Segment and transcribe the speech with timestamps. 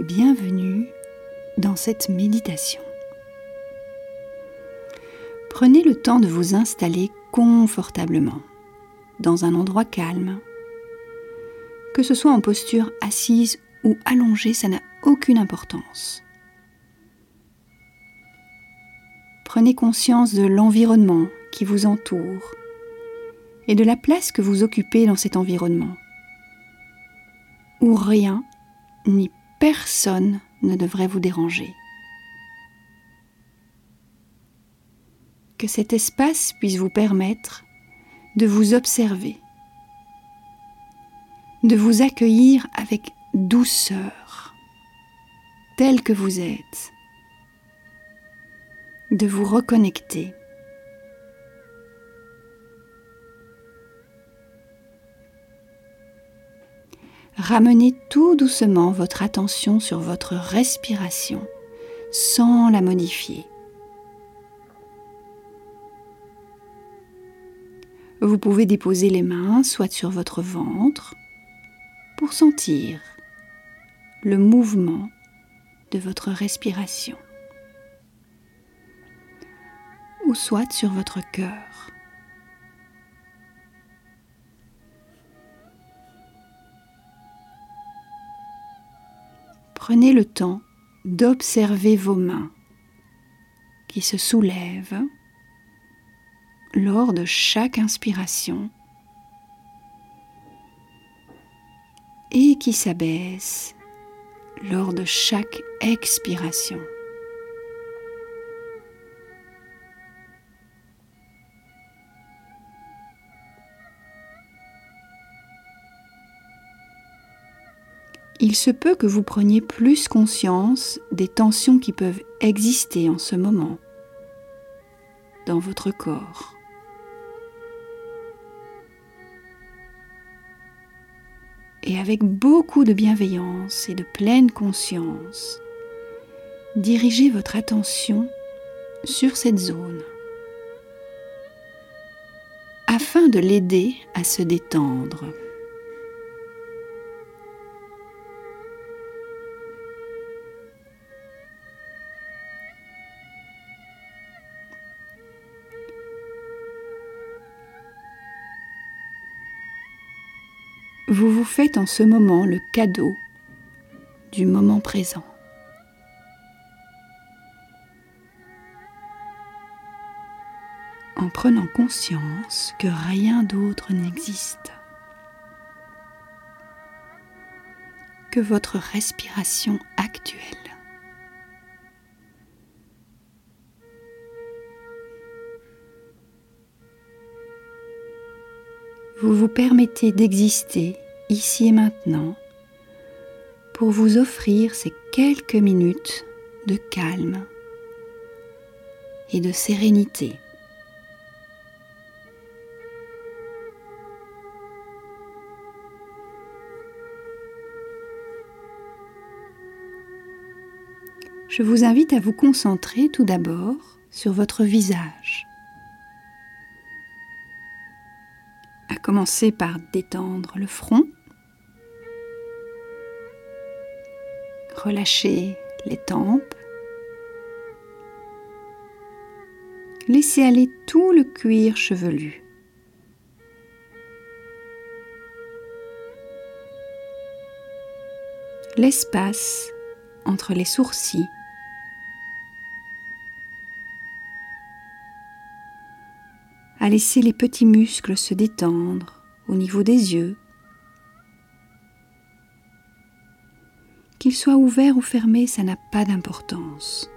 [0.00, 0.88] bienvenue
[1.58, 2.80] dans cette méditation.
[5.50, 8.40] Prenez le temps de vous installer confortablement
[9.18, 10.38] dans un endroit calme.
[11.94, 16.22] Que ce soit en posture assise ou allongée, ça n'a aucune importance.
[19.44, 22.54] Prenez conscience de l'environnement qui vous entoure
[23.68, 25.94] et de la place que vous occupez dans cet environnement,
[27.82, 28.42] où rien
[29.06, 31.74] ni personne ne devrait vous déranger.
[35.58, 37.64] Que cet espace puisse vous permettre
[38.36, 39.38] de vous observer,
[41.62, 44.54] de vous accueillir avec douceur,
[45.76, 46.92] tel que vous êtes,
[49.10, 50.32] de vous reconnecter.
[57.40, 61.40] Ramenez tout doucement votre attention sur votre respiration
[62.12, 63.46] sans la modifier.
[68.20, 71.14] Vous pouvez déposer les mains soit sur votre ventre
[72.18, 73.00] pour sentir
[74.22, 75.08] le mouvement
[75.92, 77.16] de votre respiration
[80.26, 81.90] ou soit sur votre cœur.
[89.90, 90.60] Prenez le temps
[91.04, 92.52] d'observer vos mains
[93.88, 95.02] qui se soulèvent
[96.74, 98.70] lors de chaque inspiration
[102.30, 103.74] et qui s'abaissent
[104.62, 106.78] lors de chaque expiration.
[118.40, 123.36] Il se peut que vous preniez plus conscience des tensions qui peuvent exister en ce
[123.36, 123.78] moment
[125.46, 126.54] dans votre corps.
[131.82, 135.60] Et avec beaucoup de bienveillance et de pleine conscience,
[136.76, 138.28] dirigez votre attention
[139.04, 140.02] sur cette zone
[142.86, 145.24] afin de l'aider à se détendre.
[161.10, 163.16] Vous vous faites en ce moment le cadeau
[164.30, 165.24] du moment présent.
[171.16, 174.72] En prenant conscience que rien d'autre n'existe,
[178.30, 180.69] que votre respiration actuelle.
[189.22, 190.96] Vous vous permettez d'exister
[191.28, 192.34] ici et maintenant
[193.74, 196.24] pour vous offrir ces quelques minutes
[196.66, 197.44] de calme
[199.32, 200.38] et de sérénité.
[211.48, 215.49] Je vous invite à vous concentrer tout d'abord sur votre visage.
[218.96, 221.04] Commencer par détendre le front,
[224.76, 225.56] relâcher
[225.86, 226.54] les tempes,
[230.08, 232.42] laissez aller tout le cuir chevelu.
[238.76, 239.68] L'espace
[240.24, 241.28] entre les sourcils
[246.80, 250.36] à laisser les petits muscles se détendre au niveau des yeux.
[254.18, 257.10] Qu'ils soient ouverts ou fermés, ça n'a pas d'importance.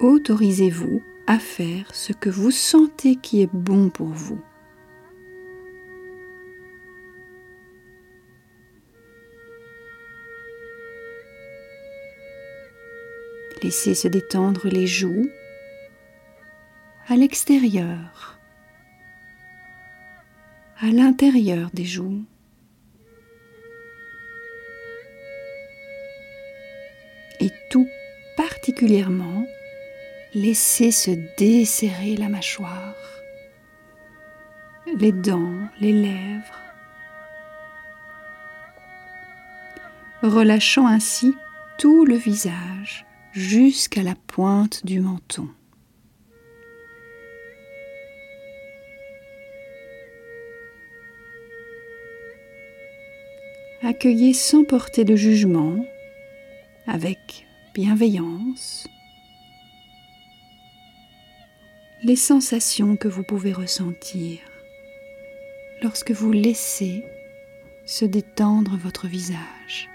[0.00, 4.40] Autorisez-vous à faire ce que vous sentez qui est bon pour vous.
[13.62, 15.28] Laissez se détendre les joues
[17.08, 18.38] à l'extérieur,
[20.80, 22.24] à l'intérieur des joues.
[27.40, 27.88] Et tout
[28.36, 29.46] particulièrement,
[30.34, 32.94] laissez se desserrer la mâchoire
[34.98, 36.60] les dents, les lèvres,
[40.22, 41.34] relâchant ainsi
[41.78, 45.48] tout le visage jusqu'à la pointe du menton.
[53.82, 55.84] Accueillez sans porter de jugement,
[56.86, 58.86] avec bienveillance,
[62.04, 64.38] les sensations que vous pouvez ressentir
[65.82, 67.04] lorsque vous laissez
[67.86, 69.88] se détendre votre visage.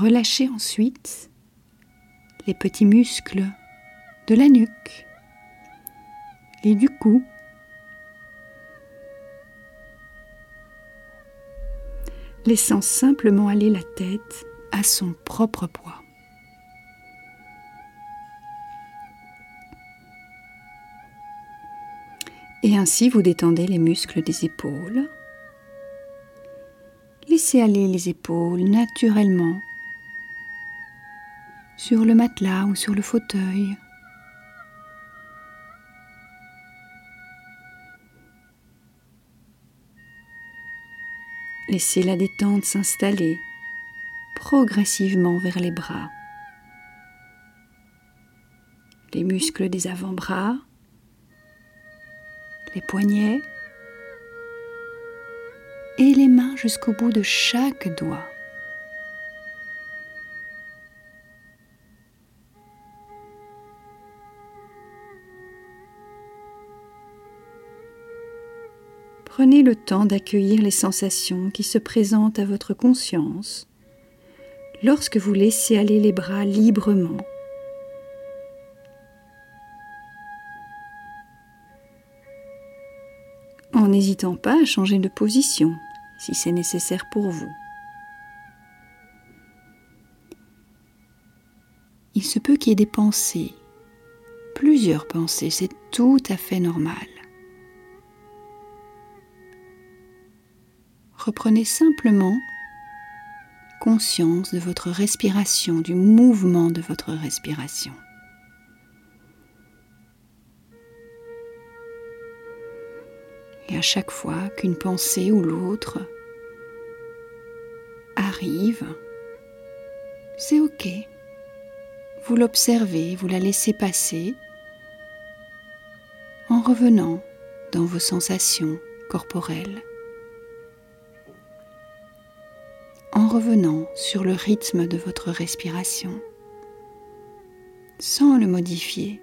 [0.00, 1.30] Relâchez ensuite
[2.46, 3.44] les petits muscles
[4.26, 5.06] de la nuque
[6.64, 7.24] et du cou.
[12.44, 16.02] Laissant simplement aller la tête à son propre poids.
[22.62, 25.08] Et ainsi vous détendez les muscles des épaules.
[27.28, 29.58] Laissez aller les épaules naturellement
[31.86, 33.76] sur le matelas ou sur le fauteuil.
[41.68, 43.38] Laissez la détente s'installer
[44.34, 46.10] progressivement vers les bras,
[49.14, 50.56] les muscles des avant-bras,
[52.74, 53.40] les poignets
[55.98, 58.26] et les mains jusqu'au bout de chaque doigt.
[69.36, 73.68] Prenez le temps d'accueillir les sensations qui se présentent à votre conscience
[74.82, 77.18] lorsque vous laissez aller les bras librement.
[83.74, 85.74] En n'hésitant pas à changer de position
[86.18, 87.52] si c'est nécessaire pour vous.
[92.14, 93.52] Il se peut qu'il y ait des pensées,
[94.54, 97.15] plusieurs pensées, c'est tout à fait normal.
[101.26, 102.38] Reprenez simplement
[103.80, 107.92] conscience de votre respiration, du mouvement de votre respiration.
[113.68, 115.98] Et à chaque fois qu'une pensée ou l'autre
[118.14, 118.84] arrive,
[120.38, 120.86] c'est OK.
[122.24, 124.36] Vous l'observez, vous la laissez passer
[126.48, 127.20] en revenant
[127.72, 128.78] dans vos sensations
[129.10, 129.82] corporelles.
[133.26, 136.20] En revenant sur le rythme de votre respiration,
[137.98, 139.20] sans le modifier.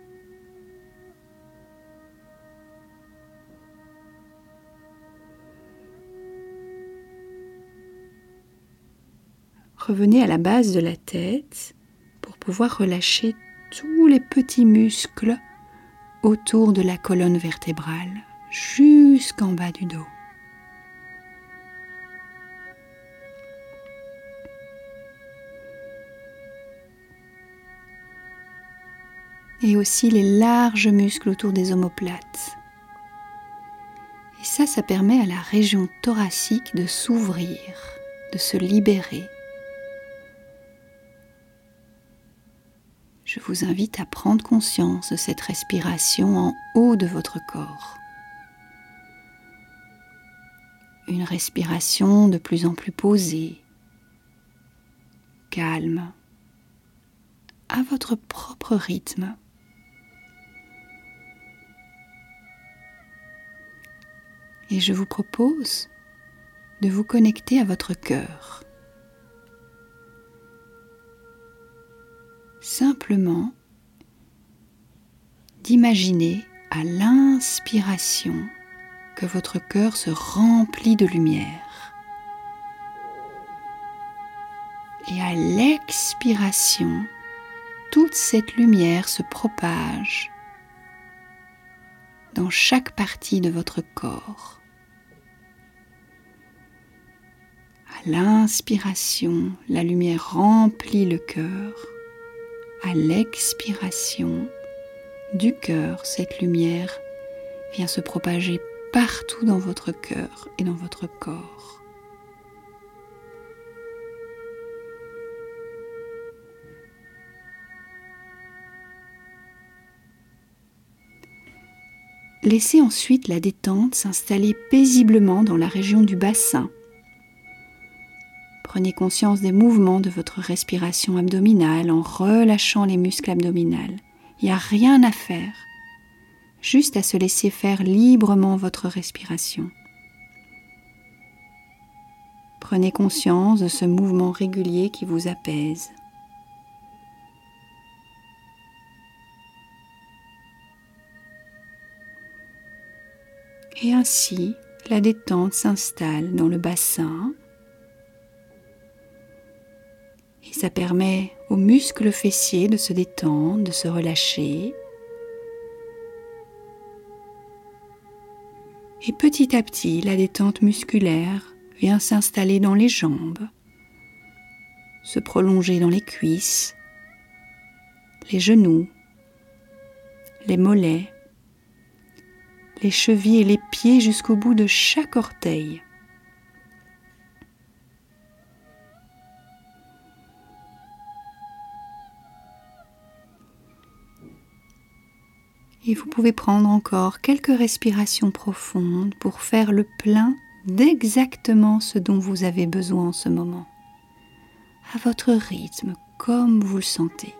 [9.77, 11.73] Revenez à la base de la tête
[12.21, 13.35] pour pouvoir relâcher
[13.71, 15.37] tous les petits muscles
[16.23, 20.12] autour de la colonne vertébrale jusqu'en bas du dos.
[29.63, 32.57] Et aussi les larges muscles autour des omoplates.
[34.41, 37.57] Et ça, ça permet à la région thoracique de s'ouvrir,
[38.33, 39.29] de se libérer.
[43.23, 47.97] Je vous invite à prendre conscience de cette respiration en haut de votre corps.
[51.07, 53.61] Une respiration de plus en plus posée,
[55.49, 56.11] calme,
[57.69, 59.35] à votre propre rythme.
[64.73, 65.87] Et je vous propose
[66.81, 68.63] de vous connecter à votre cœur.
[72.59, 73.53] Simplement
[75.61, 78.33] d'imaginer à l'inspiration
[79.15, 81.93] que votre cœur se remplit de lumière.
[85.11, 87.05] Et à l'expiration,
[87.91, 90.31] toute cette lumière se propage
[92.33, 94.62] dans chaque partie de votre corps.
[98.05, 101.87] L'inspiration, la lumière remplit le cœur.
[102.83, 104.45] À l'expiration
[105.33, 106.99] du cœur, cette lumière
[107.73, 108.59] vient se propager
[108.91, 111.81] partout dans votre cœur et dans votre corps.
[122.43, 126.69] Laissez ensuite la détente s'installer paisiblement dans la région du bassin.
[128.73, 133.77] Prenez conscience des mouvements de votre respiration abdominale en relâchant les muscles abdominaux.
[134.41, 135.53] Il n'y a rien à faire,
[136.59, 139.69] juste à se laisser faire librement votre respiration.
[142.61, 145.91] Prenez conscience de ce mouvement régulier qui vous apaise.
[153.83, 154.55] Et ainsi,
[154.89, 157.35] la détente s'installe dans le bassin.
[160.53, 164.73] Ça permet aux muscles fessiers de se détendre, de se relâcher.
[169.05, 173.49] Et petit à petit, la détente musculaire vient s'installer dans les jambes,
[175.03, 176.75] se prolonger dans les cuisses,
[178.31, 178.87] les genoux,
[180.45, 181.11] les mollets,
[182.83, 185.82] les chevilles et les pieds jusqu'au bout de chaque orteil.
[195.85, 200.35] Et vous pouvez prendre encore quelques respirations profondes pour faire le plein
[200.65, 203.67] d'exactement ce dont vous avez besoin en ce moment,
[204.93, 207.33] à votre rythme, comme vous le sentez.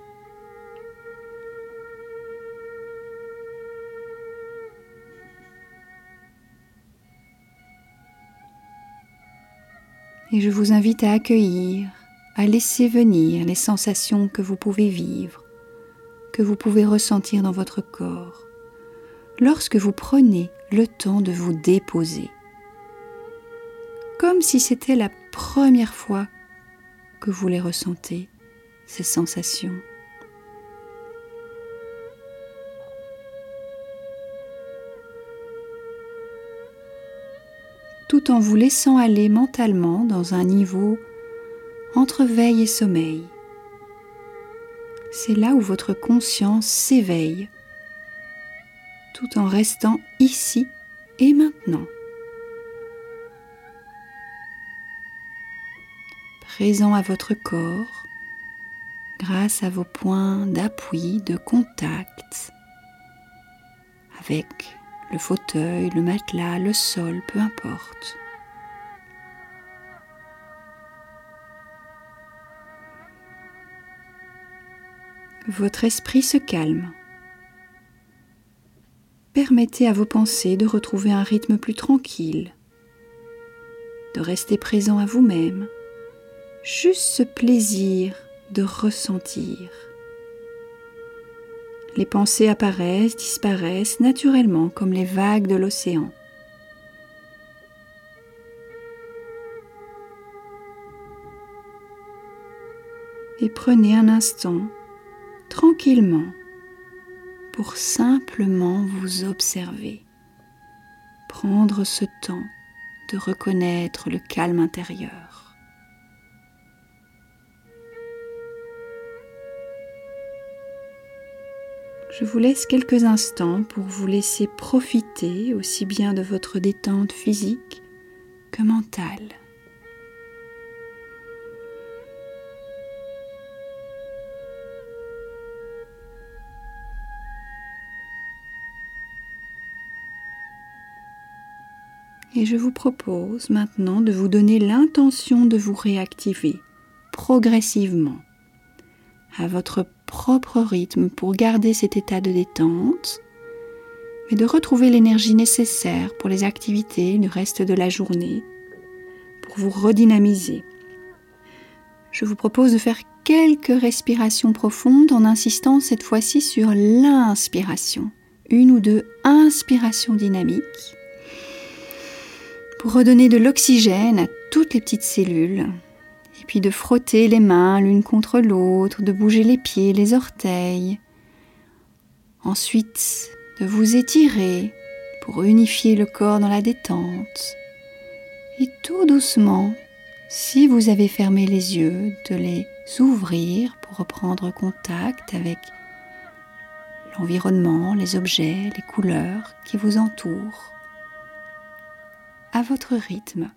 [10.34, 11.88] Et je vous invite à accueillir,
[12.36, 15.43] à laisser venir les sensations que vous pouvez vivre,
[16.34, 18.44] que vous pouvez ressentir dans votre corps,
[19.40, 22.30] lorsque vous prenez le temps de vous déposer,
[24.20, 26.28] comme si c'était la première fois
[27.22, 28.28] que vous les ressentez,
[28.86, 29.76] ces sensations.
[38.14, 41.00] tout en vous laissant aller mentalement dans un niveau
[41.96, 43.24] entre veille et sommeil.
[45.16, 47.48] C'est là où votre conscience s'éveille,
[49.14, 50.68] tout en restant ici
[51.20, 51.86] et maintenant.
[56.42, 58.08] Présent à votre corps,
[59.20, 62.52] grâce à vos points d'appui, de contact,
[64.20, 64.48] avec
[65.12, 68.18] le fauteuil, le matelas, le sol, peu importe.
[75.50, 76.94] Votre esprit se calme.
[79.34, 82.54] Permettez à vos pensées de retrouver un rythme plus tranquille,
[84.16, 85.68] de rester présent à vous-même,
[86.64, 88.16] juste ce plaisir
[88.52, 89.70] de ressentir.
[91.98, 96.10] Les pensées apparaissent, disparaissent naturellement comme les vagues de l'océan.
[103.42, 104.62] Et prenez un instant,
[105.54, 106.34] tranquillement,
[107.52, 110.02] pour simplement vous observer,
[111.30, 112.44] prendre ce temps
[113.12, 115.56] de reconnaître le calme intérieur.
[122.20, 127.84] Je vous laisse quelques instants pour vous laisser profiter aussi bien de votre détente physique
[128.52, 129.43] que mentale.
[142.36, 146.60] Et je vous propose maintenant de vous donner l'intention de vous réactiver
[147.12, 148.18] progressivement
[149.38, 153.20] à votre propre rythme pour garder cet état de détente,
[154.30, 158.44] mais de retrouver l'énergie nécessaire pour les activités du reste de la journée,
[159.44, 160.64] pour vous redynamiser.
[162.12, 168.10] Je vous propose de faire quelques respirations profondes en insistant cette fois-ci sur l'inspiration.
[168.50, 170.96] Une ou deux inspirations dynamiques
[172.84, 175.68] pour redonner de l'oxygène à toutes les petites cellules
[176.42, 181.00] et puis de frotter les mains l'une contre l'autre, de bouger les pieds, les orteils.
[182.44, 183.30] Ensuite,
[183.62, 184.74] de vous étirer
[185.22, 187.56] pour unifier le corps dans la détente.
[188.60, 189.74] Et tout doucement,
[190.28, 192.68] si vous avez fermé les yeux, de les
[193.00, 195.58] ouvrir pour reprendre contact avec
[197.18, 200.73] l'environnement, les objets, les couleurs qui vous entourent,
[202.54, 203.50] à votre rythme